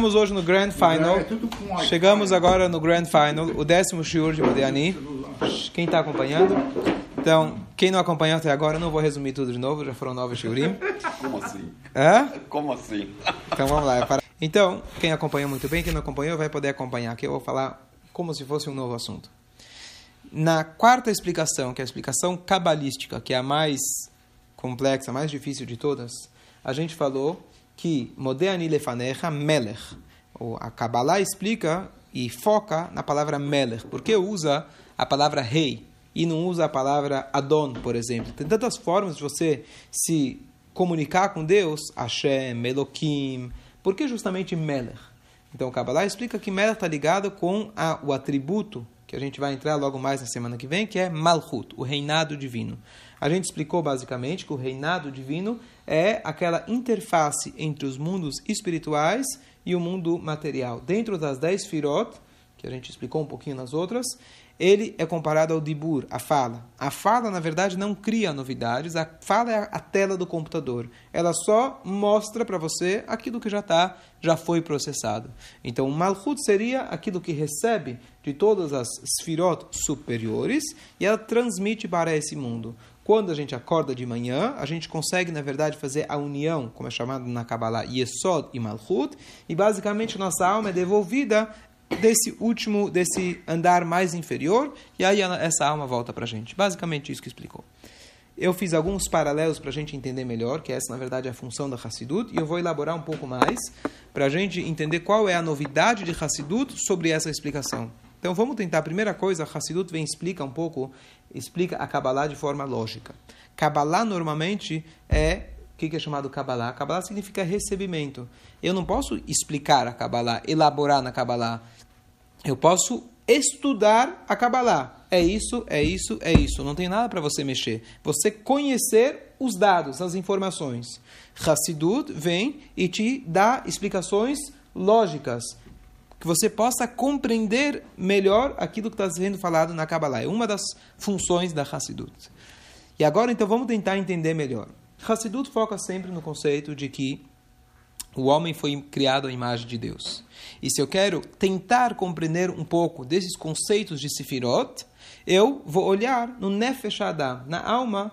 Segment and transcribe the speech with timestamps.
[0.00, 1.18] Chegamos hoje no Grand Final.
[1.84, 4.92] Chegamos agora no Grand Final, o décimo shiur de Modiani.
[5.72, 6.52] Quem está acompanhando?
[7.16, 10.34] Então, quem não acompanhou até agora, não vou resumir tudo de novo, já foram nove
[10.34, 10.76] shiurim.
[11.22, 11.72] Como assim?
[11.94, 12.28] Hã?
[12.48, 13.14] Como assim?
[13.52, 14.04] Então vamos lá.
[14.04, 14.20] Para...
[14.40, 17.88] Então, quem acompanhou muito bem, quem não acompanhou vai poder acompanhar, que eu vou falar
[18.12, 19.30] como se fosse um novo assunto.
[20.32, 23.78] Na quarta explicação, que é a explicação cabalística, que é a mais
[24.56, 26.10] complexa, a mais difícil de todas,
[26.64, 27.40] a gente falou
[27.76, 29.96] que Modeani Lefanecha Melech.
[30.60, 33.86] A Kabbalah explica e foca na palavra Melech.
[33.86, 35.84] Por que usa a palavra rei
[36.14, 38.32] e não usa a palavra Adon, por exemplo?
[38.32, 40.40] Tem tantas formas de você se
[40.72, 43.52] comunicar com Deus, Hashem, Elohim.
[43.82, 44.98] Por que justamente Melech?
[45.54, 49.38] Então, o Kabbalah explica que Melech está ligado com a, o atributo que a gente
[49.38, 52.76] vai entrar logo mais na semana que vem, que é Malchut, o reinado divino.
[53.20, 59.26] A gente explicou basicamente que o reinado divino é aquela interface entre os mundos espirituais
[59.64, 60.80] e o mundo material.
[60.80, 62.20] Dentro das dez firot,
[62.56, 64.06] que a gente explicou um pouquinho nas outras,
[64.58, 66.64] ele é comparado ao dibur, a fala.
[66.78, 70.88] A fala, na verdade, não cria novidades, a fala é a tela do computador.
[71.12, 75.30] Ela só mostra para você aquilo que já está, já foi processado.
[75.62, 80.62] Então, malchut seria aquilo que recebe de todas as sfirot superiores
[81.00, 82.76] e ela transmite para esse mundo.
[83.04, 86.88] Quando a gente acorda de manhã, a gente consegue, na verdade, fazer a união, como
[86.88, 89.14] é chamado na Kabbalah, Yesod e Malchut,
[89.46, 91.54] e basicamente nossa alma é devolvida
[92.00, 96.56] desse último, desse andar mais inferior, e aí essa alma volta para a gente.
[96.56, 97.62] Basicamente isso que explicou.
[98.38, 101.34] Eu fiz alguns paralelos para a gente entender melhor, que essa, na verdade, é a
[101.34, 103.58] função da Hassidut, e eu vou elaborar um pouco mais
[104.14, 107.92] para a gente entender qual é a novidade de Hassidut sobre essa explicação.
[108.24, 108.78] Então vamos tentar.
[108.78, 110.90] A primeira coisa, Hassidut vem explica um pouco,
[111.34, 113.14] explica a Kabbalah de forma lógica.
[113.54, 116.72] Kabbalah normalmente é o que é chamado Kabbalah?
[116.72, 118.26] Kabbalah significa recebimento.
[118.62, 121.62] Eu não posso explicar a Kabbalah, elaborar na Kabbalah.
[122.42, 125.04] Eu posso estudar a Kabbalah.
[125.10, 126.64] É isso, é isso, é isso.
[126.64, 127.82] Não tem nada para você mexer.
[128.02, 130.98] Você conhecer os dados, as informações.
[131.46, 134.38] Hassidut vem e te dá explicações
[134.74, 135.44] lógicas
[136.24, 140.22] que você possa compreender melhor aquilo que está sendo falado na Kabbalah.
[140.22, 140.62] É uma das
[140.96, 142.30] funções da Hassidut.
[142.98, 144.68] E agora, então, vamos tentar entender melhor.
[145.06, 147.26] Hassidut foca sempre no conceito de que
[148.16, 150.24] o homem foi criado à imagem de Deus.
[150.62, 154.86] E se eu quero tentar compreender um pouco desses conceitos de Sefirot,
[155.26, 158.10] eu vou olhar no Nefesh Adam, na alma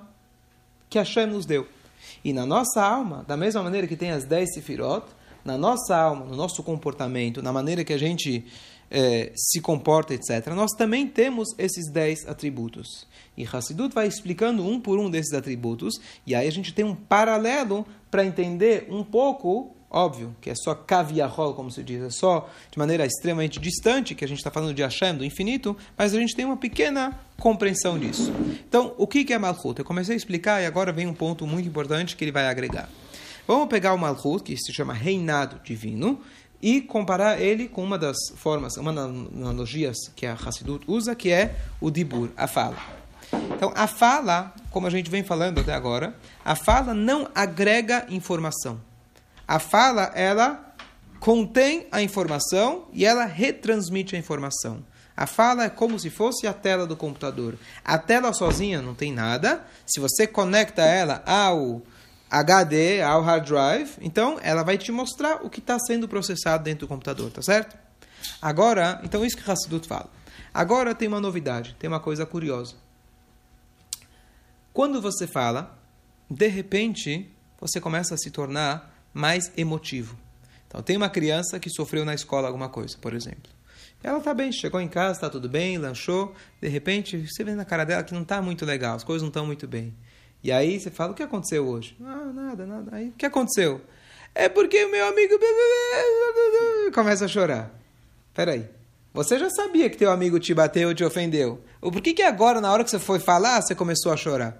[0.89, 1.65] que Hashem nos deu.
[2.25, 5.05] E na nossa alma, da mesma maneira que tem as dez Sefirot,
[5.43, 8.45] na nossa alma, no nosso comportamento, na maneira que a gente
[8.91, 13.07] é, se comporta, etc., nós também temos esses dez atributos.
[13.37, 15.95] E Hassidut vai explicando um por um desses atributos,
[16.27, 20.75] e aí a gente tem um paralelo para entender um pouco, óbvio, que é só
[20.75, 24.73] caviarol, como se diz, é só de maneira extremamente distante, que a gente está falando
[24.73, 28.31] de Hashem, do infinito, mas a gente tem uma pequena compreensão disso.
[28.67, 29.79] Então, o que é Malchut?
[29.79, 32.89] Eu comecei a explicar e agora vem um ponto muito importante que ele vai agregar.
[33.53, 36.21] Vamos pegar o Malchut, que se chama reinado divino,
[36.61, 41.29] e comparar ele com uma das formas, uma das analogias que a Hassidut usa, que
[41.33, 42.77] é o Dibur, a fala.
[43.53, 48.79] Então, a fala, como a gente vem falando até agora, a fala não agrega informação.
[49.45, 50.73] A fala, ela
[51.19, 54.81] contém a informação e ela retransmite a informação.
[55.15, 57.57] A fala é como se fosse a tela do computador.
[57.83, 59.61] A tela sozinha não tem nada.
[59.85, 61.81] Se você conecta ela ao
[62.31, 66.87] HD, ao hard drive, então ela vai te mostrar o que está sendo processado dentro
[66.87, 67.77] do computador, tá certo?
[68.41, 70.09] Agora, então isso que Hassidut fala.
[70.53, 72.75] Agora tem uma novidade, tem uma coisa curiosa.
[74.71, 75.77] Quando você fala,
[76.29, 80.17] de repente, você começa a se tornar mais emotivo.
[80.67, 83.51] Então, tem uma criança que sofreu na escola alguma coisa, por exemplo.
[84.01, 86.33] Ela está bem, chegou em casa, está tudo bem, lanchou.
[86.61, 89.27] De repente, você vê na cara dela que não está muito legal, as coisas não
[89.27, 89.93] estão muito bem.
[90.43, 91.95] E aí você fala, o que aconteceu hoje?
[92.03, 92.95] Ah, nada, nada.
[92.95, 93.81] Aí, o que aconteceu?
[94.33, 95.35] É porque o meu amigo
[96.93, 97.71] começa a chorar.
[98.33, 98.67] Peraí.
[99.13, 101.61] Você já sabia que teu amigo te bateu ou te ofendeu.
[101.81, 104.59] Por que, que agora, na hora que você foi falar, você começou a chorar?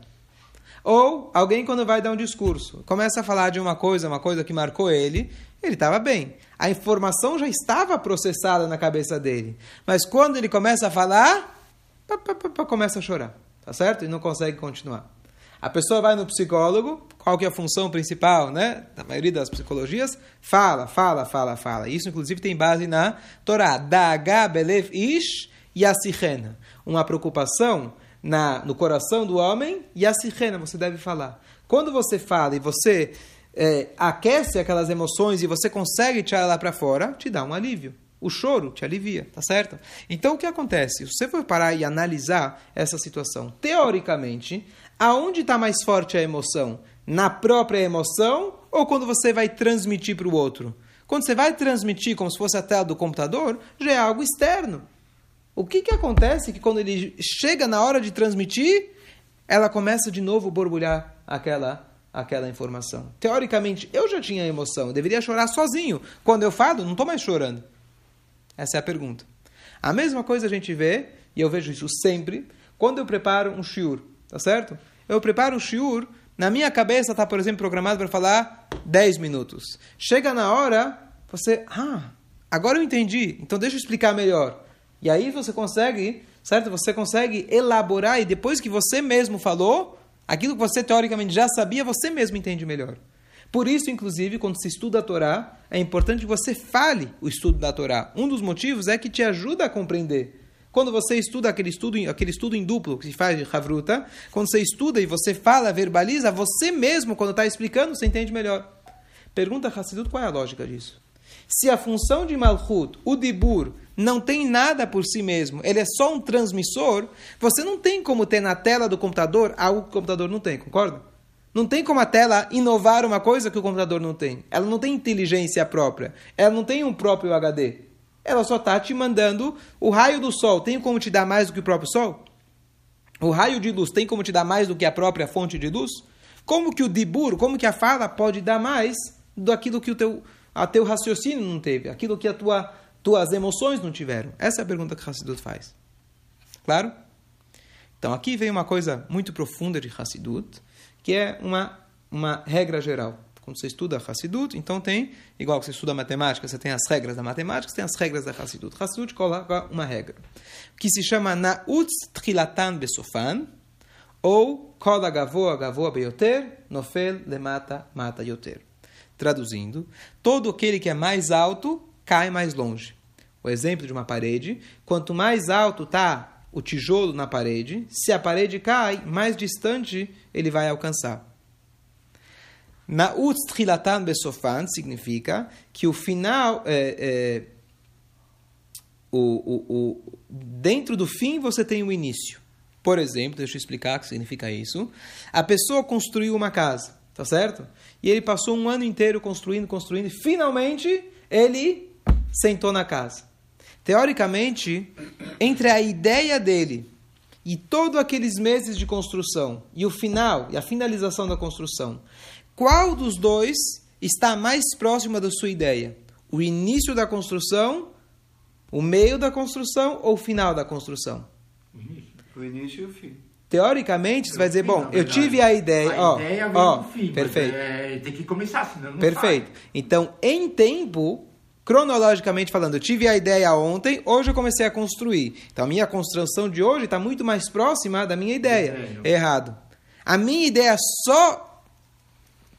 [0.84, 4.44] Ou alguém, quando vai dar um discurso, começa a falar de uma coisa, uma coisa
[4.44, 5.32] que marcou ele,
[5.64, 6.36] ele estava bem.
[6.60, 9.58] A informação já estava processada na cabeça dele.
[9.86, 11.58] Mas quando ele começa a falar,
[12.06, 13.38] pá, pá, pá, começa a chorar.
[13.64, 14.04] Tá certo?
[14.04, 15.10] E não consegue continuar.
[15.62, 18.88] A pessoa vai no psicólogo, qual que é a função principal, né?
[18.96, 21.88] Da maioria das psicologias, fala, fala, fala, fala.
[21.88, 23.78] Isso, inclusive, tem base na Torá.
[23.78, 26.58] Daga, Belev, Ish e Asichena.
[26.84, 27.94] Uma preocupação
[28.24, 31.40] na, no coração do homem e Asichena, você deve falar.
[31.68, 33.14] Quando você fala e você
[33.54, 37.94] é, aquece aquelas emoções e você consegue tirar lá para fora, te dá um alívio.
[38.20, 39.80] O choro te alivia, tá certo?
[40.08, 41.06] Então o que acontece?
[41.08, 44.64] Se você for parar e analisar essa situação, teoricamente,
[45.02, 46.80] aonde está mais forte a emoção?
[47.08, 50.76] Na própria emoção ou quando você vai transmitir para o outro?
[51.08, 54.84] Quando você vai transmitir como se fosse a tela do computador, já é algo externo.
[55.56, 58.92] O que, que acontece que quando ele chega na hora de transmitir,
[59.48, 63.12] ela começa de novo a borbulhar aquela aquela informação.
[63.22, 66.02] Teoricamente, eu já tinha emoção, eu deveria chorar sozinho.
[66.26, 67.64] Quando eu falo, não estou mais chorando.
[68.58, 69.26] Essa é a pergunta.
[69.82, 72.48] A mesma coisa a gente vê, e eu vejo isso sempre,
[72.78, 74.78] quando eu preparo um shiur, tá certo?
[75.12, 79.78] Eu preparo um shiur, na minha cabeça está, por exemplo, programado para falar 10 minutos.
[79.98, 80.98] Chega na hora,
[81.30, 82.12] você, ah,
[82.50, 84.64] agora eu entendi, então deixa eu explicar melhor.
[85.02, 86.70] E aí você consegue, certo?
[86.70, 91.84] Você consegue elaborar e depois que você mesmo falou, aquilo que você teoricamente já sabia,
[91.84, 92.96] você mesmo entende melhor.
[93.52, 97.60] Por isso, inclusive, quando se estuda a Torá, é importante que você fale o estudo
[97.60, 98.14] da Torá.
[98.16, 100.41] Um dos motivos é que te ajuda a compreender.
[100.72, 104.50] Quando você estuda aquele estudo, aquele estudo em duplo que se faz de Havruta, quando
[104.50, 108.72] você estuda e você fala, verbaliza, você mesmo, quando está explicando, você entende melhor.
[109.36, 111.02] Pergunta Hassidut qual é a lógica disso.
[111.48, 115.86] Se a função de Malchut, o Dibur, não tem nada por si mesmo, ele é
[115.86, 117.10] só um transmissor,
[117.40, 120.58] você não tem como ter na tela do computador algo que o computador não tem,
[120.58, 121.02] concorda?
[121.54, 124.46] Não tem como a tela inovar uma coisa que o computador não tem.
[124.50, 126.14] Ela não tem inteligência própria.
[126.38, 127.91] Ela não tem um próprio HD.
[128.24, 130.62] Ela só está te mandando o raio do sol.
[130.62, 132.24] Tem como te dar mais do que o próprio sol?
[133.20, 135.70] O raio de luz tem como te dar mais do que a própria fonte de
[135.70, 135.92] luz?
[136.46, 138.96] Como que o dibur, como que a fala pode dar mais
[139.38, 140.24] do aquilo que o teu,
[140.54, 142.74] a teu raciocínio não teve, aquilo que a tua,
[143.04, 144.34] tuas emoções não tiveram?
[144.40, 145.76] Essa é a pergunta que Hassidut faz.
[146.66, 146.92] Claro?
[148.00, 150.60] Então aqui vem uma coisa muito profunda de Hassidut,
[151.04, 151.80] que é uma,
[152.10, 153.20] uma regra geral.
[153.52, 157.18] Quando você estuda Hassidut, então tem, igual que você estuda matemática, você tem as regras
[157.18, 158.74] da matemática, você tem as regras da Hassidut.
[158.82, 160.16] Hassidut coloca uma regra,
[160.80, 163.46] que se chama Nautz Trilatan Besofan,
[164.22, 168.62] ou Kola Gavoa Gavoa Beyoter, Nofel Lemata Mata Yoter.
[169.18, 169.86] Traduzindo,
[170.24, 172.96] todo aquele que é mais alto cai mais longe.
[173.44, 178.20] O exemplo de uma parede, quanto mais alto está o tijolo na parede, se a
[178.20, 181.31] parede cai, mais distante ele vai alcançar.
[182.92, 187.44] Naut trilatan besofan significa que o final, é, é,
[189.10, 192.42] o, o, o, dentro do fim você tem o início.
[192.84, 194.92] Por exemplo, deixa eu explicar o que significa isso.
[195.32, 197.66] A pessoa construiu uma casa, tá certo?
[198.04, 201.90] E ele passou um ano inteiro construindo, construindo, e finalmente ele
[202.30, 203.24] sentou na casa.
[203.86, 204.92] Teoricamente,
[205.40, 206.92] entre a ideia dele
[207.46, 212.02] e todos aqueles meses de construção e o final e a finalização da construção,
[212.62, 213.58] qual dos dois
[214.00, 215.98] está mais próxima da sua ideia?
[216.32, 217.88] O início da construção,
[218.72, 221.28] o meio da construção ou o final da construção?
[222.36, 223.18] O início e o fim.
[223.50, 227.12] Teoricamente, você vai dizer, bom, eu tive a ideia, a ó, ideia vem ó, fim,
[227.12, 227.56] perfeito.
[227.56, 229.48] É, tem que começar, senão não Perfeito.
[229.48, 229.56] sai.
[229.74, 231.26] Então, em tempo,
[231.66, 235.34] cronologicamente falando, eu tive a ideia ontem, hoje eu comecei a construir.
[235.52, 239.00] Então a minha construção de hoje está muito mais próxima da minha ideia.
[239.04, 239.58] Errado.
[240.06, 241.51] A minha ideia só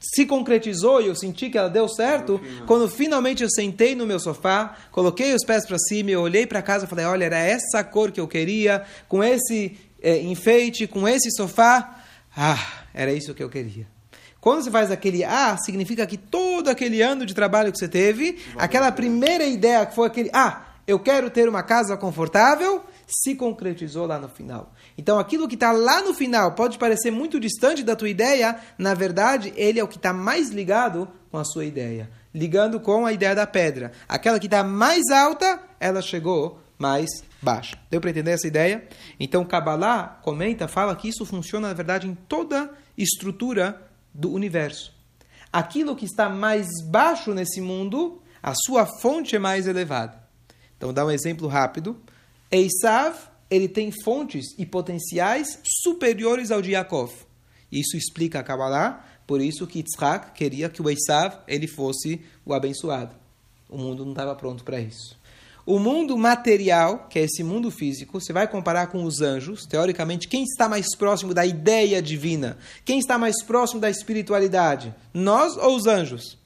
[0.03, 4.19] se concretizou e eu senti que ela deu certo quando finalmente eu sentei no meu
[4.19, 7.83] sofá, coloquei os pés para cima, eu olhei para casa e falei: olha, era essa
[7.83, 12.03] cor que eu queria, com esse eh, enfeite, com esse sofá.
[12.35, 13.87] Ah, era isso que eu queria.
[14.41, 18.39] Quando você faz aquele ah, significa que todo aquele ano de trabalho que você teve,
[18.57, 22.83] aquela primeira ideia que foi aquele ah, eu quero ter uma casa confortável,
[23.21, 24.73] se concretizou lá no final.
[24.97, 28.93] Então aquilo que está lá no final pode parecer muito distante da tua ideia, na
[28.93, 32.09] verdade, ele é o que está mais ligado com a sua ideia.
[32.33, 33.91] Ligando com a ideia da pedra.
[34.07, 37.09] Aquela que está mais alta, ela chegou mais
[37.41, 37.77] baixa.
[37.89, 38.87] Deu para entender essa ideia?
[39.19, 43.81] Então Kabbalah comenta, fala que isso funciona, na verdade, em toda estrutura
[44.13, 44.93] do universo.
[45.51, 50.23] Aquilo que está mais baixo nesse mundo, a sua fonte é mais elevada.
[50.75, 51.95] Então, dar um exemplo rápido.
[52.55, 53.15] Esav,
[53.49, 57.11] ele tem fontes e potenciais superiores ao de Yaakov.
[57.71, 62.53] Isso explica a Kabbalah, por isso que Yitzhak queria que o Esav ele fosse o
[62.53, 63.15] abençoado.
[63.69, 65.17] O mundo não estava pronto para isso.
[65.65, 69.65] O mundo material, que é esse mundo físico, você vai comparar com os anjos.
[69.65, 72.57] Teoricamente, quem está mais próximo da ideia divina?
[72.83, 74.93] Quem está mais próximo da espiritualidade?
[75.13, 76.37] Nós ou os anjos?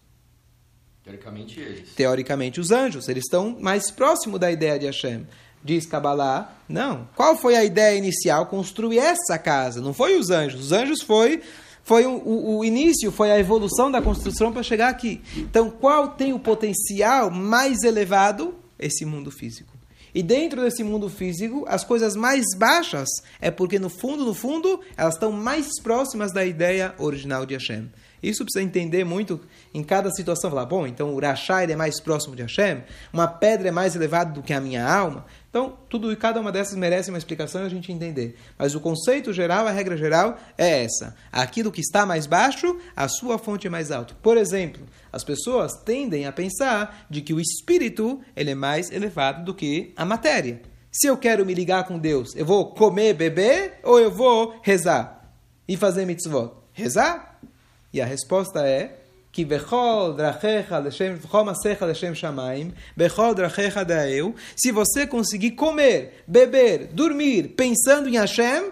[1.03, 1.95] Teoricamente eles.
[1.95, 3.09] Teoricamente, os anjos.
[3.09, 5.25] Eles estão mais próximo da ideia de Hashem.
[5.67, 7.09] Diz Kabbalah, não.
[7.13, 8.45] Qual foi a ideia inicial?
[8.45, 9.81] Construir essa casa.
[9.81, 10.61] Não foi os anjos.
[10.61, 11.41] Os anjos foi
[11.83, 12.21] foi o,
[12.57, 15.21] o, início, foi a evolução da construção para chegar aqui.
[15.35, 18.55] Então, qual tem o potencial mais elevado?
[18.79, 19.73] Esse mundo físico.
[20.15, 23.09] E dentro desse mundo físico, as coisas mais baixas
[23.41, 27.89] é porque, no fundo, no fundo, elas estão mais próximas da ideia original de Hashem.
[28.21, 29.39] Isso precisa entender muito
[29.73, 30.49] em cada situação.
[30.49, 34.31] Falar, bom, então o Rashai é mais próximo de Hashem, uma pedra é mais elevada
[34.31, 35.25] do que a minha alma.
[35.49, 38.37] Então, tudo e cada uma dessas merece uma explicação e a gente entender.
[38.57, 41.15] Mas o conceito geral, a regra geral é essa.
[41.31, 44.15] Aquilo que está mais baixo, a sua fonte é mais alta.
[44.21, 49.43] Por exemplo, as pessoas tendem a pensar de que o espírito ele é mais elevado
[49.43, 50.61] do que a matéria.
[50.91, 55.31] Se eu quero me ligar com Deus, eu vou comer, beber ou eu vou rezar
[55.67, 56.53] e fazer mitzvot?
[56.71, 57.36] Rezar?
[57.93, 58.99] E a resposta é
[59.31, 66.23] que bechol drachecha leshem bechol masecha leshem shamaim bechol drachecha daeu se você conseguir comer,
[66.27, 68.71] beber, dormir pensando em Hashem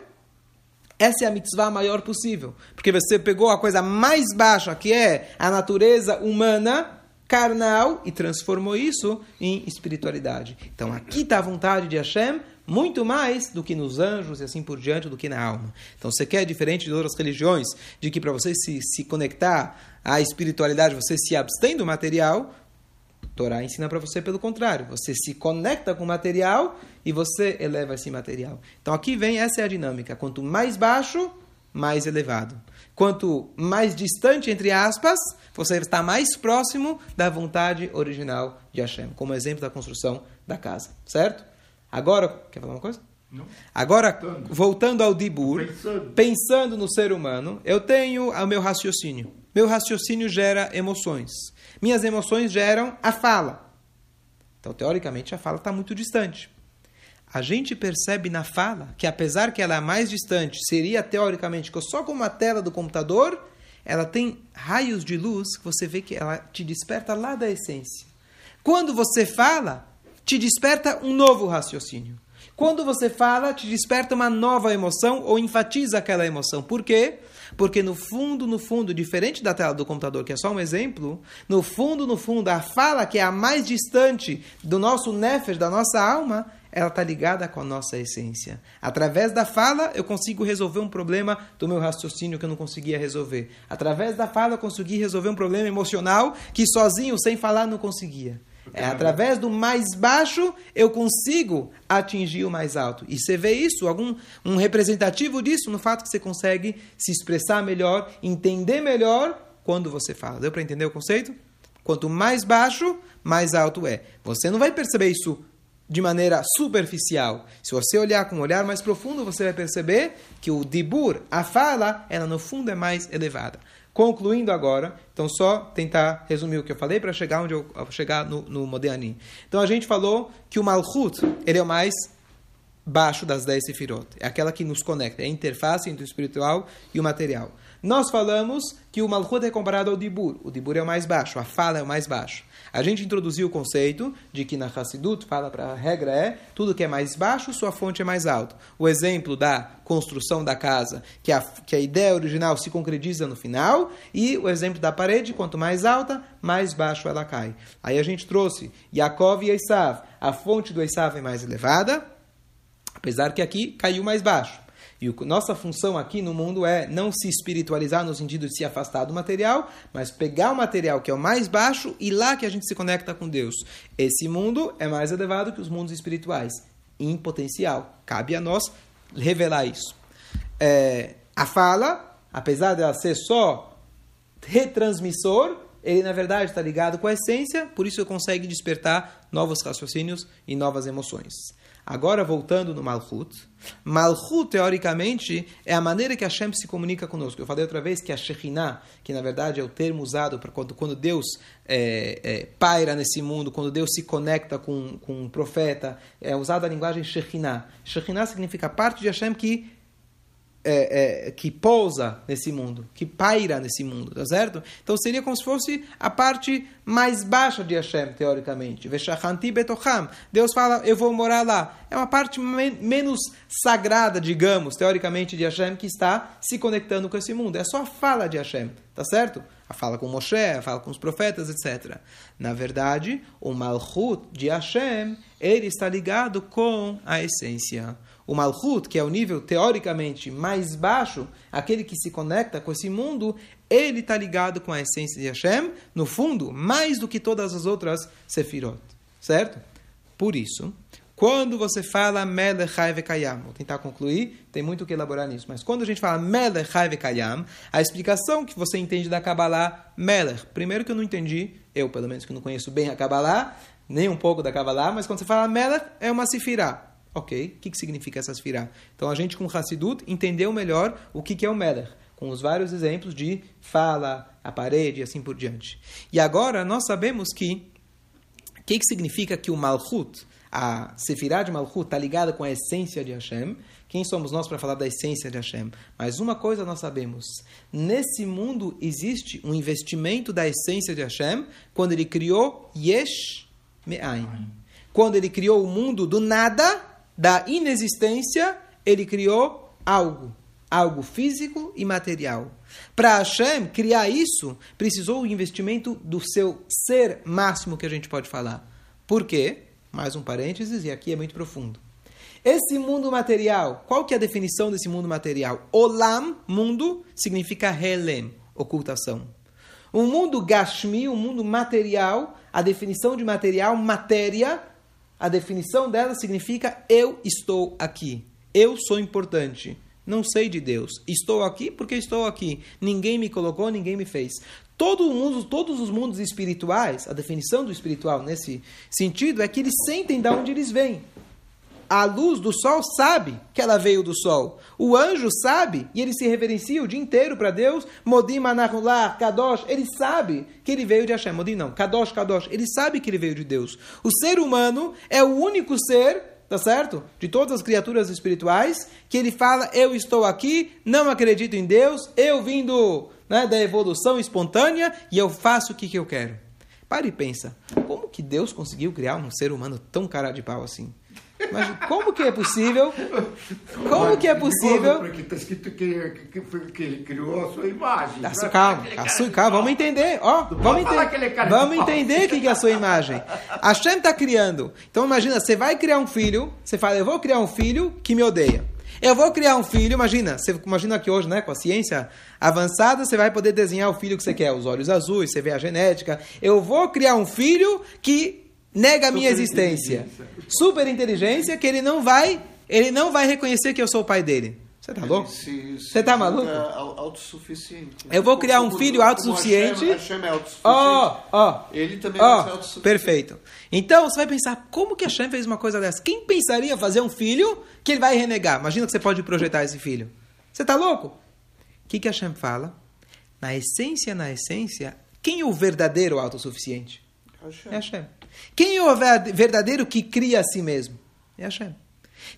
[0.97, 2.55] essa é a mitzvah maior possível.
[2.73, 8.75] Porque você pegou a coisa mais baixa que é a natureza humana carnal e transformou
[8.75, 10.57] isso em espiritualidade.
[10.73, 14.63] Então aqui está a vontade de Hashem muito mais do que nos anjos e assim
[14.63, 15.73] por diante, do que na alma.
[15.97, 17.67] Então, você quer, diferente de outras religiões,
[17.99, 22.53] de que para você se, se conectar à espiritualidade, você se abstém do material,
[23.35, 24.87] Torá ensina para você pelo contrário.
[24.89, 28.61] Você se conecta com o material e você eleva esse material.
[28.81, 30.15] Então, aqui vem, essa é a dinâmica.
[30.15, 31.31] Quanto mais baixo,
[31.73, 32.59] mais elevado.
[32.95, 35.19] Quanto mais distante, entre aspas,
[35.53, 40.91] você está mais próximo da vontade original de Hashem, como exemplo da construção da casa,
[41.05, 41.43] certo?
[41.95, 42.99] Agora, quer falar uma coisa?
[43.31, 43.45] Não.
[43.73, 44.53] Agora, Voltando.
[44.53, 46.11] voltando ao Dibur, Pensando.
[46.13, 49.31] pensando no ser humano, eu tenho o meu raciocínio.
[49.53, 51.31] Meu raciocínio gera emoções.
[51.81, 53.73] Minhas emoções geram a fala.
[54.59, 56.49] Então, teoricamente, a fala está muito distante.
[57.33, 61.81] A gente percebe na fala que, apesar que ela é mais distante, seria teoricamente que
[61.81, 63.41] só com uma tela do computador,
[63.85, 68.05] ela tem raios de luz que você vê que ela te desperta lá da essência.
[68.63, 69.87] Quando você fala,
[70.25, 72.17] te desperta um novo raciocínio.
[72.55, 76.63] Quando você fala, te desperta uma nova emoção ou enfatiza aquela emoção.
[76.63, 77.19] Por quê?
[77.57, 81.21] Porque no fundo, no fundo, diferente da tela do computador, que é só um exemplo,
[81.47, 85.69] no fundo, no fundo, a fala que é a mais distante do nosso nefesh, da
[85.69, 88.61] nossa alma, ela está ligada com a nossa essência.
[88.81, 92.97] Através da fala, eu consigo resolver um problema do meu raciocínio que eu não conseguia
[92.97, 93.51] resolver.
[93.69, 98.41] Através da fala, eu consegui resolver um problema emocional que sozinho, sem falar, não conseguia.
[98.73, 103.05] É através do mais baixo eu consigo atingir o mais alto.
[103.07, 107.63] E você vê isso, algum um representativo disso no fato que você consegue se expressar
[107.63, 110.39] melhor, entender melhor quando você fala.
[110.39, 111.33] Deu para entender o conceito?
[111.83, 114.01] Quanto mais baixo, mais alto é.
[114.23, 115.43] Você não vai perceber isso
[115.87, 117.45] de maneira superficial.
[117.61, 121.43] Se você olhar com um olhar mais profundo, você vai perceber que o dibur, a
[121.43, 123.59] fala, ela no fundo é mais elevada.
[123.95, 128.25] Concluindo agora, então só tentar resumir o que eu falei para chegar onde eu chegar
[128.25, 128.69] no, no.
[129.47, 131.93] Então a gente falou que o Malchut, ele é o mais
[132.85, 134.05] baixo das dez sefirot.
[134.19, 137.53] É aquela que nos conecta, é a interface entre o espiritual e o material.
[137.81, 140.41] Nós falamos que o Malchut é comparado ao Dibur.
[140.43, 142.43] O Dibur é o mais baixo, a fala é o mais baixo.
[142.75, 146.75] A gente introduziu o conceito de que na Hassidut fala para a regra é tudo
[146.75, 148.53] que é mais baixo, sua fonte é mais alta.
[148.77, 153.35] O exemplo da construção da casa, que a, que a ideia original se concretiza no
[153.37, 157.55] final, e o exemplo da parede, quanto mais alta, mais baixo ela cai.
[157.81, 160.01] Aí a gente trouxe Yaakov e Esav.
[160.19, 162.05] A fonte do Esav é mais elevada,
[162.93, 164.64] apesar que aqui caiu mais baixo.
[165.05, 168.65] E o, nossa função aqui no mundo é não se espiritualizar no sentido de se
[168.65, 172.43] afastar do material, mas pegar o material que é o mais baixo e lá que
[172.43, 173.53] a gente se conecta com Deus.
[173.99, 176.51] Esse mundo é mais elevado que os mundos espirituais,
[176.99, 178.01] em potencial.
[178.03, 178.63] Cabe a nós
[179.15, 179.95] revelar isso.
[180.59, 183.77] É, a fala, apesar dela ser só
[184.43, 190.25] retransmissor, ele na verdade está ligado com a essência, por isso consegue despertar novos raciocínios
[190.47, 191.31] e novas emoções.
[191.85, 193.47] Agora, voltando no Malchut.
[193.83, 197.39] Malchut, teoricamente, é a maneira que Hashem se comunica conosco.
[197.39, 200.51] Eu falei outra vez que a Shekhinah, que na verdade é o termo usado para
[200.51, 201.25] quando, quando Deus
[201.67, 206.65] é, é, paira nesse mundo, quando Deus se conecta com, com um profeta, é usada
[206.65, 207.67] a linguagem Shekhinah.
[207.83, 209.71] Shekhinah significa parte de Hashem que
[210.65, 214.63] é, é, que pousa nesse mundo, que paira nesse mundo, tá certo?
[214.83, 218.87] Então seria como se fosse a parte mais baixa de Hashem, teoricamente.
[218.87, 220.09] Veshachanti betocham.
[220.31, 221.77] Deus fala, eu vou morar lá.
[221.89, 227.17] É uma parte me menos sagrada, digamos, teoricamente, de Hashem, que está se conectando com
[227.17, 227.57] esse mundo.
[227.57, 228.71] É só a fala de Hashem.
[228.95, 229.43] Tá certo?
[229.67, 231.97] A fala com Moshe, a fala com os profetas, etc.
[232.39, 237.97] Na verdade, o Malchut de Hashem, ele está ligado com a essência.
[238.27, 242.89] O Malchut, que é o nível teoricamente mais baixo, aquele que se conecta com esse
[242.89, 243.35] mundo,
[243.69, 247.65] ele está ligado com a essência de Hashem, no fundo, mais do que todas as
[247.65, 248.79] outras Sefirot.
[249.21, 249.59] Certo?
[250.17, 250.73] Por isso,
[251.15, 255.45] quando você fala Melech Haive Kayam, vou tentar concluir, tem muito o que elaborar nisso,
[255.47, 259.93] mas quando a gente fala Melech Haive Kayam, a explicação que você entende da Kabbalah,
[259.95, 263.55] Melech, primeiro que eu não entendi, eu pelo menos que não conheço bem a Kabbalah,
[263.87, 266.94] nem um pouco da Kabbalah, mas quando você fala Melech, é uma Sifirah.
[267.15, 268.69] Ok, o que, que significa essa Sifirah?
[268.93, 272.41] Então a gente com Hassidut entendeu melhor o que, que é o Melech, com os
[272.41, 275.79] vários exemplos de fala, a parede e assim por diante.
[276.11, 277.71] E agora nós sabemos que
[278.59, 282.51] o que, que significa que o Malchut, a Sefirah de Malchut está ligada com a
[282.51, 283.55] essência de Hashem.
[283.87, 285.71] Quem somos nós para falar da essência de Hashem?
[285.97, 287.25] Mas uma coisa nós sabemos:
[287.71, 293.47] nesse mundo existe um investimento da essência de Hashem quando ele criou Yesh
[293.85, 294.49] Me'ain.
[294.91, 300.35] Quando ele criou o mundo do nada, da inexistência, ele criou algo.
[300.69, 302.51] Algo físico e material.
[302.95, 308.27] Para Hashem criar isso, precisou o investimento do seu ser máximo que a gente pode
[308.27, 308.69] falar.
[309.05, 309.59] Por quê?
[309.91, 311.79] Mais um parênteses, e aqui é muito profundo.
[312.43, 315.67] Esse mundo material, qual que é a definição desse mundo material?
[315.71, 319.27] Olam, mundo, significa helem, ocultação.
[319.93, 324.61] O mundo gashmi, o mundo material, a definição de material, matéria,
[325.19, 328.23] a definição dela significa eu estou aqui.
[328.53, 329.77] Eu sou importante.
[330.05, 330.91] Não sei de Deus.
[331.07, 332.59] Estou aqui porque estou aqui.
[332.79, 334.33] Ninguém me colocou, ninguém me fez.
[334.77, 339.73] Todo mundo, todos os mundos espirituais, a definição do espiritual nesse sentido é que eles
[339.85, 341.01] sentem de onde eles vêm.
[341.95, 344.59] A luz do sol sabe que ela veio do sol.
[344.77, 347.87] O anjo sabe e ele se reverencia o dia inteiro para Deus.
[348.03, 351.31] Modim Anahullah, Kadosh, ele sabe que ele veio de Hashem.
[351.31, 353.79] Modim não, Kadosh, Kadosh, ele sabe que ele veio de Deus.
[354.03, 357.01] O ser humano é o único ser tá certo?
[357.17, 362.09] De todas as criaturas espirituais, que ele fala: Eu estou aqui, não acredito em Deus,
[362.17, 366.37] eu vindo né, da evolução espontânea e eu faço o que, que eu quero.
[366.89, 367.55] Pare e pensa:
[367.87, 370.93] como que Deus conseguiu criar um ser humano tão cara de pau assim?
[371.51, 372.93] Mas como que é possível?
[373.89, 374.99] Como que é possível?
[374.99, 378.21] Porque está escrito que, que, que, ele criou a sua imagem.
[378.21, 380.19] Tá, calma, a sua, calma, vamos entender.
[380.21, 383.21] Ó, vamos, ente vamos entender o que é a sua imagem.
[383.49, 384.73] A Hashem está criando.
[384.89, 388.15] Então imagina, você vai criar um filho, você fala, eu vou criar um filho que
[388.15, 388.63] me odeia.
[389.01, 393.03] Eu vou criar um filho, imagina, você imagina que hoje, né, com a ciência avançada,
[393.05, 395.57] você vai poder desenhar o filho que você quer, os olhos azuis, você vê a
[395.57, 396.19] genética.
[396.41, 398.44] Eu vou criar um filho que
[398.75, 400.07] nega a minha existência.
[400.47, 404.21] Super inteligência que ele não vai, ele não vai reconhecer que eu sou o pai
[404.21, 404.61] dele.
[404.85, 405.31] Você tá louco?
[405.31, 406.47] Você tá maluco?
[406.47, 408.05] Autossuficiente.
[408.11, 409.83] Eu vou criar um filho autossuficiente.
[409.83, 410.61] Hashem é autossuficiente.
[410.63, 411.63] Ó, ó.
[411.71, 412.83] Ele também oh, vai ser autossuficiente.
[412.83, 413.39] Perfeito.
[413.71, 416.03] Então você vai pensar, como que Hashem fez uma coisa dessa?
[416.03, 418.59] Quem pensaria fazer um filho que ele vai renegar?
[418.59, 420.11] Imagina que você pode projetar esse filho.
[420.53, 421.07] Você tá louco?
[421.07, 422.79] O que que Hashem fala?
[423.41, 427.03] Na essência, na essência, quem é o verdadeiro autossuficiente?
[427.43, 427.71] Hashem.
[427.71, 428.05] É Hashem.
[428.55, 428.95] Quem é o
[429.33, 430.97] verdadeiro que cria a si mesmo?
[431.37, 431.75] É Hashem.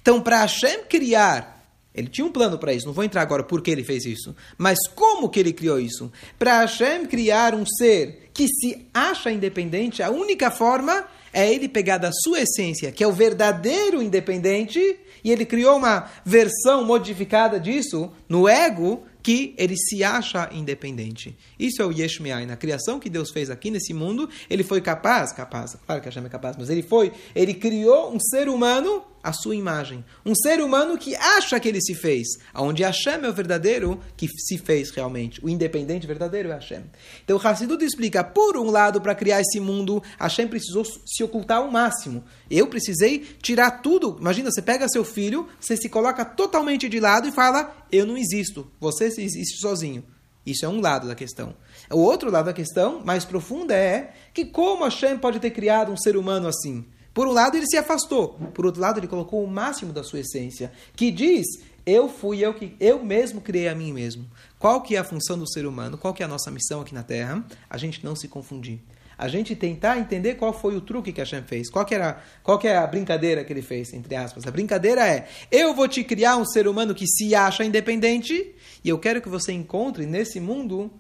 [0.02, 1.58] Então, para Hashem criar,
[1.94, 4.36] ele tinha um plano para isso, não vou entrar agora por que ele fez isso,
[4.58, 6.12] mas como que ele criou isso?
[6.38, 11.98] Para Hashem criar um ser que se acha independente, a única forma é ele pegar
[11.98, 14.80] da sua essência, que é o verdadeiro independente,
[15.24, 21.36] e ele criou uma versão modificada disso no ego, que ele se acha independente.
[21.60, 22.22] Isso é o Yesh.
[22.48, 26.24] Na criação que Deus fez aqui nesse mundo, ele foi capaz, capaz, claro que Hashem
[26.24, 30.06] é capaz, mas ele foi, ele criou um ser humano à sua imagem.
[30.26, 32.28] Um ser humano que acha que ele se fez.
[32.56, 35.44] Onde Hashem é o verdadeiro que se fez realmente.
[35.44, 36.86] O independente verdadeiro é Hashem.
[37.26, 41.70] Então Hassidut explica, por um lado, para criar esse mundo, Hashem precisou se ocultar ao
[41.70, 42.24] máximo.
[42.50, 44.16] Eu precisei tirar tudo.
[44.18, 48.18] Imagina, você pega seu filho, você se coloca totalmente de lado e fala, eu não
[48.18, 48.72] existo.
[48.80, 50.06] Você existe sozinho.
[50.46, 51.54] Isso é um lado da questão.
[51.92, 55.98] O outro lado da questão, mais profunda, é que como Hashem pode ter criado um
[55.98, 56.86] ser humano assim?
[57.18, 58.36] Por um lado, ele se afastou.
[58.54, 61.48] Por outro lado, ele colocou o máximo da sua essência, que diz:
[61.84, 64.30] eu fui eu que eu mesmo criei a mim mesmo.
[64.60, 65.98] Qual que é a função do ser humano?
[65.98, 67.44] Qual que é a nossa missão aqui na Terra?
[67.68, 68.82] A gente não se confundir.
[69.18, 71.72] A gente tentar entender qual foi o truque que Hashem fez.
[71.72, 74.46] Qual que, era, qual que é a brincadeira que ele fez, entre aspas.
[74.46, 78.54] A brincadeira é, eu vou te criar um ser humano que se acha independente
[78.84, 80.92] e eu quero que você encontre nesse mundo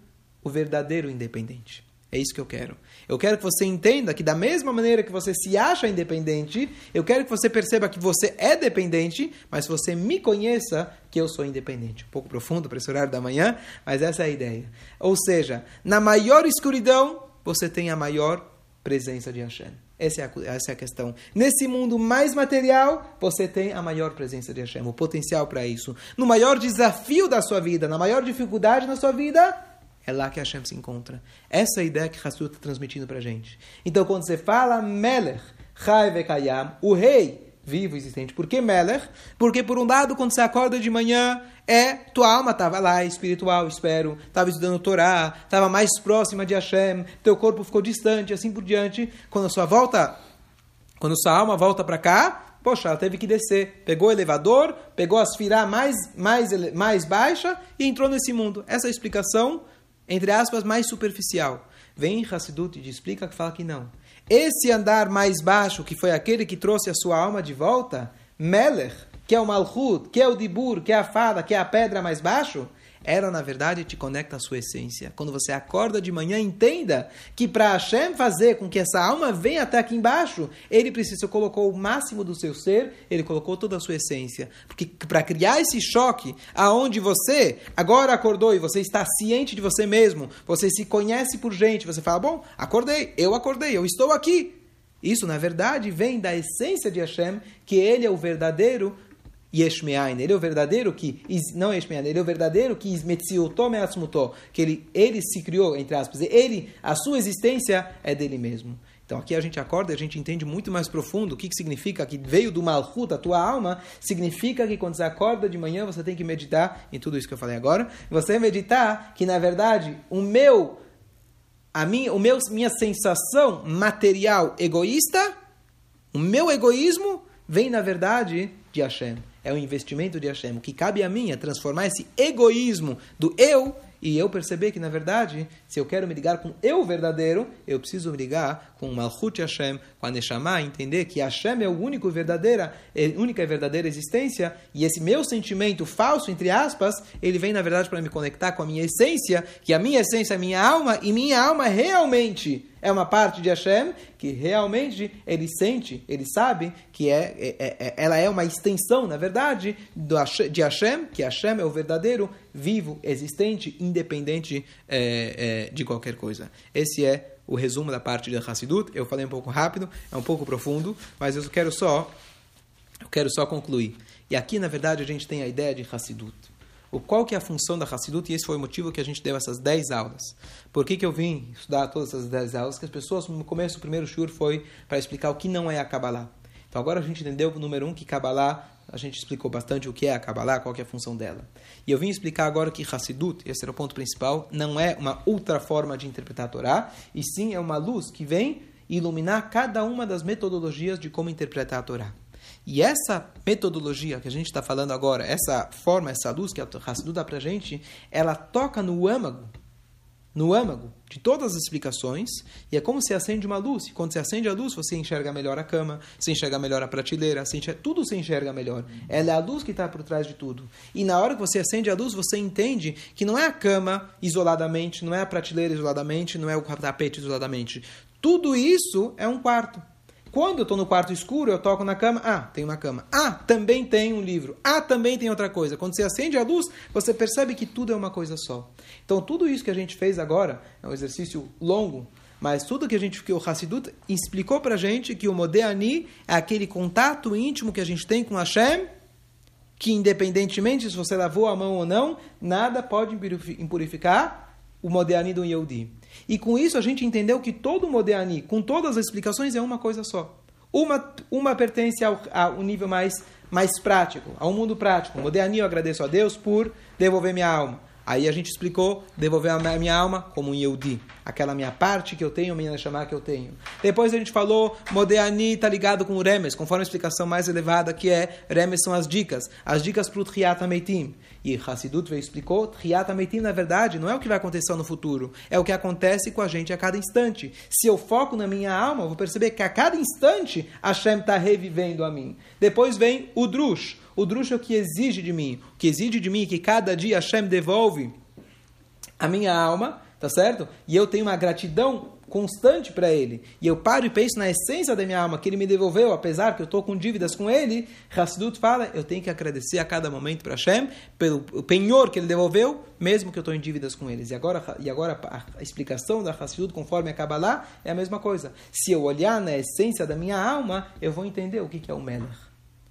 [0.43, 1.85] o verdadeiro independente.
[2.11, 2.75] É isso que eu quero.
[3.07, 7.03] Eu quero que você entenda que, da mesma maneira que você se acha independente, eu
[7.03, 11.45] quero que você perceba que você é dependente, mas você me conheça que eu sou
[11.45, 12.03] independente.
[12.05, 14.65] Um pouco profundo para esse horário da manhã, mas essa é a ideia.
[14.99, 18.45] Ou seja, na maior escuridão, você tem a maior
[18.83, 19.71] presença de Hashem.
[19.99, 21.15] Essa é, a, essa é a questão.
[21.33, 25.95] Nesse mundo mais material, você tem a maior presença de Hashem, o potencial para isso.
[26.15, 29.57] No maior desafio da sua vida, na maior dificuldade na sua vida,
[30.07, 31.21] é lá que Hashem se encontra.
[31.49, 33.59] Essa é a ideia que Hassut está transmitindo para a gente.
[33.85, 35.41] Então, quando você fala Melech,
[35.75, 38.33] Chai Vekayam, o rei vivo, existente.
[38.33, 39.09] Por que Melech?
[39.37, 43.67] Porque, por um lado, quando você acorda de manhã, é tua alma estava lá, espiritual,
[43.67, 48.63] espero, estava estudando Torá, estava mais próxima de Hashem, teu corpo ficou distante, assim por
[48.63, 49.11] diante.
[49.29, 50.17] Quando a sua volta,
[50.97, 55.19] quando sua alma volta para cá, poxa, ela teve que descer, pegou o elevador, pegou
[55.19, 58.63] a esfirá mais, mais, mais baixa e entrou nesse mundo.
[58.65, 59.63] Essa é a explicação,
[60.07, 61.67] entre aspas, mais superficial.
[61.95, 63.89] Vem Hassidut e explica que fala que não.
[64.29, 68.95] Esse andar mais baixo, que foi aquele que trouxe a sua alma de volta, Melech,
[69.27, 71.65] que é o Malchut, que é o Dibur, que é a fada, que é a
[71.65, 72.67] pedra mais baixo,
[73.03, 75.13] ela na verdade te conecta à sua essência.
[75.15, 79.63] Quando você acorda de manhã, entenda que para Hashem fazer com que essa alma venha
[79.63, 83.79] até aqui embaixo, ele precisa colocou o máximo do seu ser, ele colocou toda a
[83.79, 84.49] sua essência.
[84.67, 89.85] Porque para criar esse choque aonde você agora acordou e você está ciente de você
[89.85, 94.53] mesmo, você se conhece por gente, você fala: "Bom, acordei, eu acordei, eu estou aqui".
[95.01, 98.97] Isso, na verdade, vem da essência de Hashem, que ele é o verdadeiro
[99.61, 101.21] Yeshmeain, ele é o verdadeiro que,
[101.55, 105.95] não Yeshmeain, ele é o verdadeiro que Ismetziuto Meatzmuto, que ele, ele se criou, entre
[105.95, 108.77] aspas, ele, a sua existência é dele mesmo.
[109.07, 111.55] Então aqui a gente acorda e a gente entende muito mais profundo o que, que
[111.55, 115.85] significa que veio do Malchut, a tua alma, significa que quando você acorda de manhã
[115.85, 117.87] você tem que meditar em tudo isso que eu falei agora.
[118.11, 120.81] Você meditar que na verdade o meu,
[121.73, 125.37] a minha, o meu, minha sensação material egoísta,
[126.13, 130.57] o meu egoísmo vem na verdade de Hashem é o investimento de Hashem.
[130.57, 134.79] O que cabe a mim é transformar esse egoísmo do eu e eu perceber que,
[134.79, 138.91] na verdade, se eu quero me ligar com eu verdadeiro, eu preciso me ligar com
[138.91, 143.45] Malchut Hashem, com a Neshama, entender que Hashem é o único verdadeira, é única e
[143.45, 148.09] verdadeira existência, e esse meu sentimento falso, entre aspas, ele vem, na verdade, para me
[148.09, 151.67] conectar com a minha essência, que a minha essência é minha alma, e minha alma
[151.67, 157.55] realmente é uma parte de Hashem que realmente ele sente, ele sabe que é, é,
[157.59, 160.15] é, é ela é uma extensão, na verdade, do,
[160.51, 166.51] de Hashem, que Hashem é o verdadeiro, vivo, existente, independente é, é, de qualquer coisa.
[166.73, 168.91] Esse é o resumo da parte de Hassidut.
[168.93, 172.11] Eu falei um pouco rápido, é um pouco profundo, mas eu quero só,
[172.99, 173.95] eu quero só concluir.
[174.29, 176.56] E aqui, na verdade, a gente tem a ideia de Hassidut
[176.91, 179.05] o qual que é a função da Hassidut, e esse foi o motivo que a
[179.05, 180.35] gente deu essas 10 aulas.
[180.71, 182.79] Por que, que eu vim estudar todas essas 10 aulas?
[182.79, 185.79] Que as pessoas, no começo, o primeiro shur foi para explicar o que não é
[185.79, 186.29] a Kabbalah.
[186.69, 190.07] Então agora a gente entendeu, número um, que Kabbalah, a gente explicou bastante o que
[190.07, 191.47] é a Kabbalah, qual que é a função dela.
[191.85, 195.21] E eu vim explicar agora que Hassidut, esse era o ponto principal, não é uma
[195.25, 199.83] outra forma de interpretar a Torá, e sim é uma luz que vem iluminar cada
[199.83, 202.13] uma das metodologias de como interpretar a Torá.
[202.69, 206.67] E essa metodologia que a gente está falando agora, essa forma, essa luz que a
[206.85, 209.47] Hassidu dá para a gente, ela toca no âmago,
[210.35, 212.29] no âmago de todas as explicações,
[212.69, 213.87] e é como se acende uma luz.
[213.87, 216.89] E quando você acende a luz, você enxerga melhor a cama, você enxerga melhor a
[216.89, 218.83] prateleira, você enxerga, tudo você enxerga melhor.
[219.07, 220.69] Ela é a luz que está por trás de tudo.
[220.93, 224.09] E na hora que você acende a luz, você entende que não é a cama
[224.21, 227.81] isoladamente, não é a prateleira isoladamente, não é o tapete isoladamente.
[228.19, 229.81] Tudo isso é um quarto.
[230.31, 232.21] Quando eu estou no quarto escuro, eu toco na cama.
[232.23, 233.05] Ah, tem uma cama.
[233.11, 234.57] Ah, também tem um livro.
[234.63, 235.77] Ah, também tem outra coisa.
[235.77, 238.69] Quando você acende a luz, você percebe que tudo é uma coisa só.
[239.05, 242.07] Então, tudo isso que a gente fez agora é um exercício longo,
[242.39, 246.07] mas tudo que a gente que o Hassidut explicou para a gente que o Modeani
[246.27, 248.87] é aquele contato íntimo que a gente tem com Hashem,
[249.79, 253.15] que independentemente se você lavou a mão ou não, nada pode
[253.59, 255.91] impurificar o Modeani do Yehudi.
[256.27, 259.61] E com isso a gente entendeu que todo o Modeani, com todas as explicações, é
[259.61, 260.37] uma coisa só.
[260.71, 263.13] Uma, uma pertence ao, ao nível mais,
[263.49, 265.19] mais prático, ao mundo prático.
[265.19, 267.86] Modeani, eu agradeço a Deus por devolver minha alma.
[268.07, 272.23] Aí a gente explicou devolver a minha alma como um Yehudi, aquela minha parte que
[272.23, 273.51] eu tenho, minha chamar que eu tenho.
[273.83, 277.91] Depois a gente falou, Modeani está ligado com o Remes, conforme a explicação mais elevada
[277.91, 281.15] que é, Remes são as dicas, as dicas para o Triat Meitim.
[281.43, 285.33] E Hassidut explicou, Triat Meitim na verdade não é o que vai acontecer no futuro,
[285.49, 287.51] é o que acontece com a gente a cada instante.
[287.69, 291.37] Se eu foco na minha alma, eu vou perceber que a cada instante Hashem está
[291.37, 292.37] revivendo a mim.
[292.57, 295.61] Depois vem o Drush, o drush é o que exige de mim.
[295.75, 298.11] O que exige de mim que cada dia Hashem devolve
[299.17, 300.67] a minha alma tá certo?
[300.87, 304.93] E eu tenho uma gratidão constante para ele, e eu paro e penso na essência
[304.93, 307.87] da minha alma, que ele me devolveu, apesar que eu estou com dívidas com ele,
[308.13, 312.27] Hassidut fala, eu tenho que agradecer a cada momento para Hashem, pelo penhor que ele
[312.27, 314.29] devolveu, mesmo que eu estou em dívidas com eles.
[314.29, 315.17] E agora, e agora
[315.57, 318.51] a explicação da Hassidut, conforme a Kabbalah, é a mesma coisa.
[318.73, 321.93] Se eu olhar na essência da minha alma, eu vou entender o que, que é
[321.93, 322.46] o Melech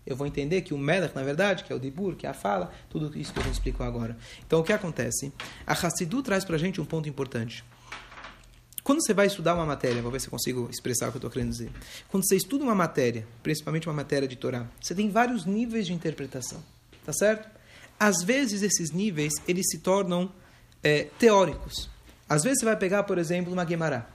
[0.07, 2.35] eu vou entender que o Melech, na verdade, que é o Dibur, que é a
[2.35, 4.17] fala, tudo isso que eu vou explicar agora.
[4.47, 5.33] Então, o que acontece?
[5.67, 7.65] A Hassidu traz para a gente um ponto importante.
[8.87, 11.19] Quando você vai estudar uma matéria, vou ver se eu consigo expressar o que eu
[11.19, 11.73] estou querendo dizer.
[12.09, 15.93] Quando você estuda uma matéria, principalmente uma matéria de Torá, você tem vários níveis de
[15.93, 16.63] interpretação,
[17.05, 17.49] tá certo?
[17.99, 20.31] Às vezes esses níveis eles se tornam
[20.85, 21.91] é, teóricos.
[22.29, 24.07] Às vezes você vai pegar, por exemplo, uma Gemara.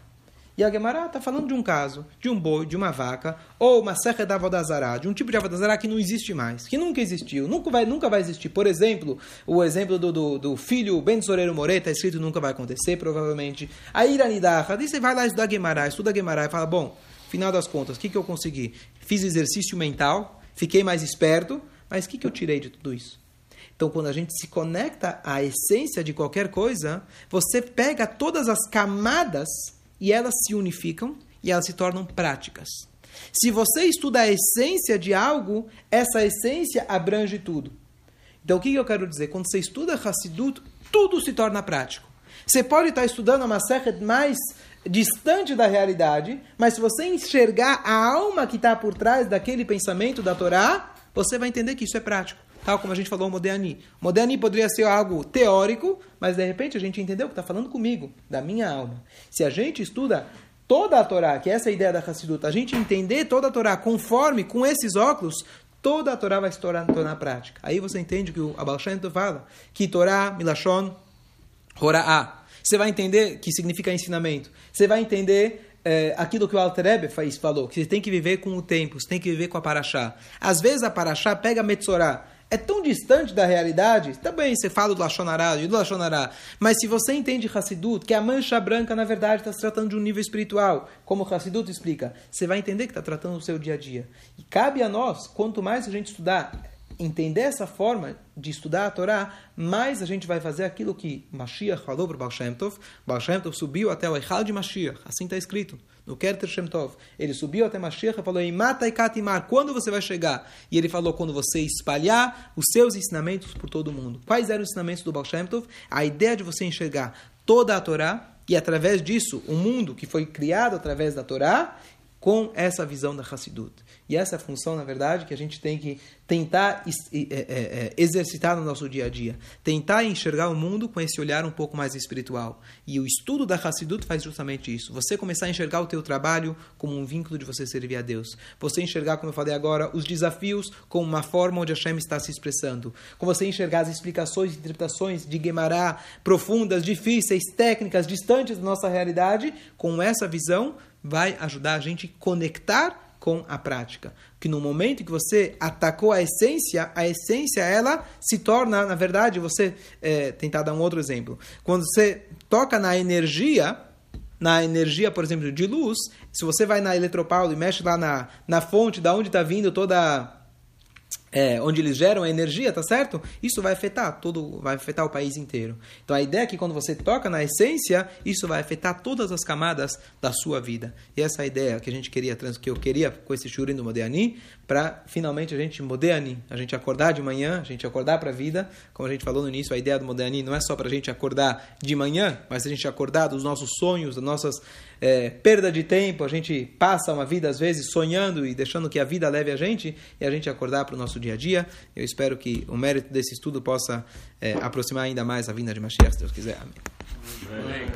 [0.62, 3.82] E a Gemara está falando de um caso, de um boi, de uma vaca, ou
[3.82, 7.02] uma serra da Avodazará, de um tipo de Avodazará que não existe mais, que nunca
[7.02, 8.50] existiu, nunca vai, nunca vai existir.
[8.50, 12.52] Por exemplo, o exemplo do, do, do filho Ben Soreiro More, está escrito nunca vai
[12.52, 13.68] acontecer, provavelmente.
[13.92, 16.96] A Iranidaha, você vai lá estudar Gemara, estuda Gemara e fala, bom,
[17.28, 18.76] final das contas, o que, que eu consegui?
[19.00, 23.20] Fiz exercício mental, fiquei mais esperto, mas o que, que eu tirei de tudo isso?
[23.76, 28.70] Então, quando a gente se conecta à essência de qualquer coisa, você pega todas as
[28.70, 29.50] camadas
[30.02, 32.68] e elas se unificam e elas se tornam práticas.
[33.32, 37.72] Se você estuda a essência de algo, essa essência abrange tudo.
[38.44, 39.28] Então, o que eu quero dizer?
[39.28, 40.62] Quando você estuda Hassidut,
[40.92, 42.10] tudo se torna prático.
[42.46, 44.38] Você pode estar estudando uma serra mais
[44.90, 50.24] distante da realidade, mas se você enxergar a alma que está por trás daquele pensamento
[50.24, 53.32] da Torá, você vai entender que isso é prático tal como a gente falou o
[53.32, 53.80] Modéani.
[54.00, 58.12] Modéani poderia ser algo teórico, mas de repente a gente entendeu que está falando comigo,
[58.30, 59.04] da minha alma.
[59.30, 60.28] Se a gente estuda
[60.68, 63.76] toda a Torá, que é essa ideia da Hassidut, a gente entender toda a Torá
[63.76, 65.44] conforme com esses óculos,
[65.82, 67.60] toda a Torá vai se tornar, tornar prática.
[67.64, 68.78] Aí você entende que o Abal
[69.12, 70.96] fala, que Torá, Milashon,
[71.80, 72.42] Hora'a.
[72.64, 74.52] Você vai entender que significa ensinamento.
[74.72, 78.38] Você vai entender é, aquilo que o Alter faz, falou, que você tem que viver
[78.38, 80.16] com o tempo, você tem que viver com a Paraxá.
[80.40, 84.94] Às vezes a Paraxá pega a Metzorá, é tão distante da realidade, também você fala
[84.94, 89.42] do Lachonará, do Lachonará, mas se você entende Hassidut, que a mancha branca, na verdade,
[89.42, 93.02] está se tratando de um nível espiritual, como Hassidut explica, você vai entender que está
[93.02, 94.06] tratando do seu dia a dia.
[94.38, 96.71] E cabe a nós, quanto mais a gente estudar,
[97.02, 101.84] entender essa forma de estudar a Torá, mais a gente vai fazer aquilo que Mashiach
[101.84, 102.78] falou para Baal Shem Tov.
[103.06, 106.68] Baal Shem Tov subiu até o Eichal de Mashiach, assim está escrito no Kerter Shem
[106.68, 106.96] Tov.
[107.18, 110.50] Ele subiu até Mashiach e falou, Mata e Katimar, quando você vai chegar?
[110.72, 114.22] E ele falou, quando você espalhar os seus ensinamentos por todo o mundo.
[114.26, 115.68] Quais eram os ensinamentos do Baal Shem Tov?
[115.90, 120.26] A ideia de você enxergar toda a Torá, e através disso, o mundo que foi
[120.26, 121.80] criado através da Torá,
[122.22, 123.74] com essa visão da Hassidut.
[124.08, 127.40] E essa é a função, na verdade, que a gente tem que tentar é, é,
[127.40, 129.38] é, exercitar no nosso dia a dia.
[129.64, 132.62] Tentar enxergar o mundo com esse olhar um pouco mais espiritual.
[132.86, 134.94] E o estudo da Hassidut faz justamente isso.
[134.94, 138.38] Você começar a enxergar o teu trabalho como um vínculo de você servir a Deus.
[138.60, 142.30] Você enxergar, como eu falei agora, os desafios como uma forma onde Hashem está se
[142.30, 142.94] expressando.
[143.18, 148.88] Com você enxergar as explicações e interpretações de Guemará profundas, difíceis, técnicas, distantes da nossa
[148.88, 154.14] realidade, com essa visão, vai ajudar a gente a conectar com a prática.
[154.40, 159.40] Que no momento que você atacou a essência, a essência ela se torna, na verdade,
[159.40, 161.38] você é, tentar dar um outro exemplo.
[161.64, 163.78] Quando você toca na energia,
[164.40, 166.00] na energia, por exemplo, de luz,
[166.34, 169.72] se você vai na Eletropaulo e mexe lá na, na fonte, da onde está vindo
[169.72, 170.41] toda
[171.32, 173.22] é, onde eles geram a energia, tá certo?
[173.42, 175.78] Isso vai afetar todo, vai afetar o país inteiro.
[176.04, 179.44] Então a ideia é que quando você toca na essência, isso vai afetar todas as
[179.44, 180.94] camadas da sua vida.
[181.16, 183.76] E essa é a ideia que a gente queria, que eu queria com esse shurim
[183.76, 188.20] do Modéani, para finalmente a gente Modéani, a gente acordar de manhã, a gente acordar
[188.20, 188.70] para a vida.
[188.94, 190.92] Como a gente falou no início, a ideia do Modéani não é só para a
[190.92, 194.62] gente acordar de manhã, mas a gente acordar dos nossos sonhos, das nossas
[195.02, 196.24] é, perda de tempo.
[196.24, 199.56] A gente passa uma vida às vezes sonhando e deixando que a vida leve a
[199.56, 201.68] gente e a gente acordar para o nosso dia a dia.
[201.96, 204.06] Eu espero que o mérito desse estudo possa
[204.40, 206.58] é, aproximar ainda mais a vinda de Mashiach, se Deus quiser.
[206.62, 207.90] Amém.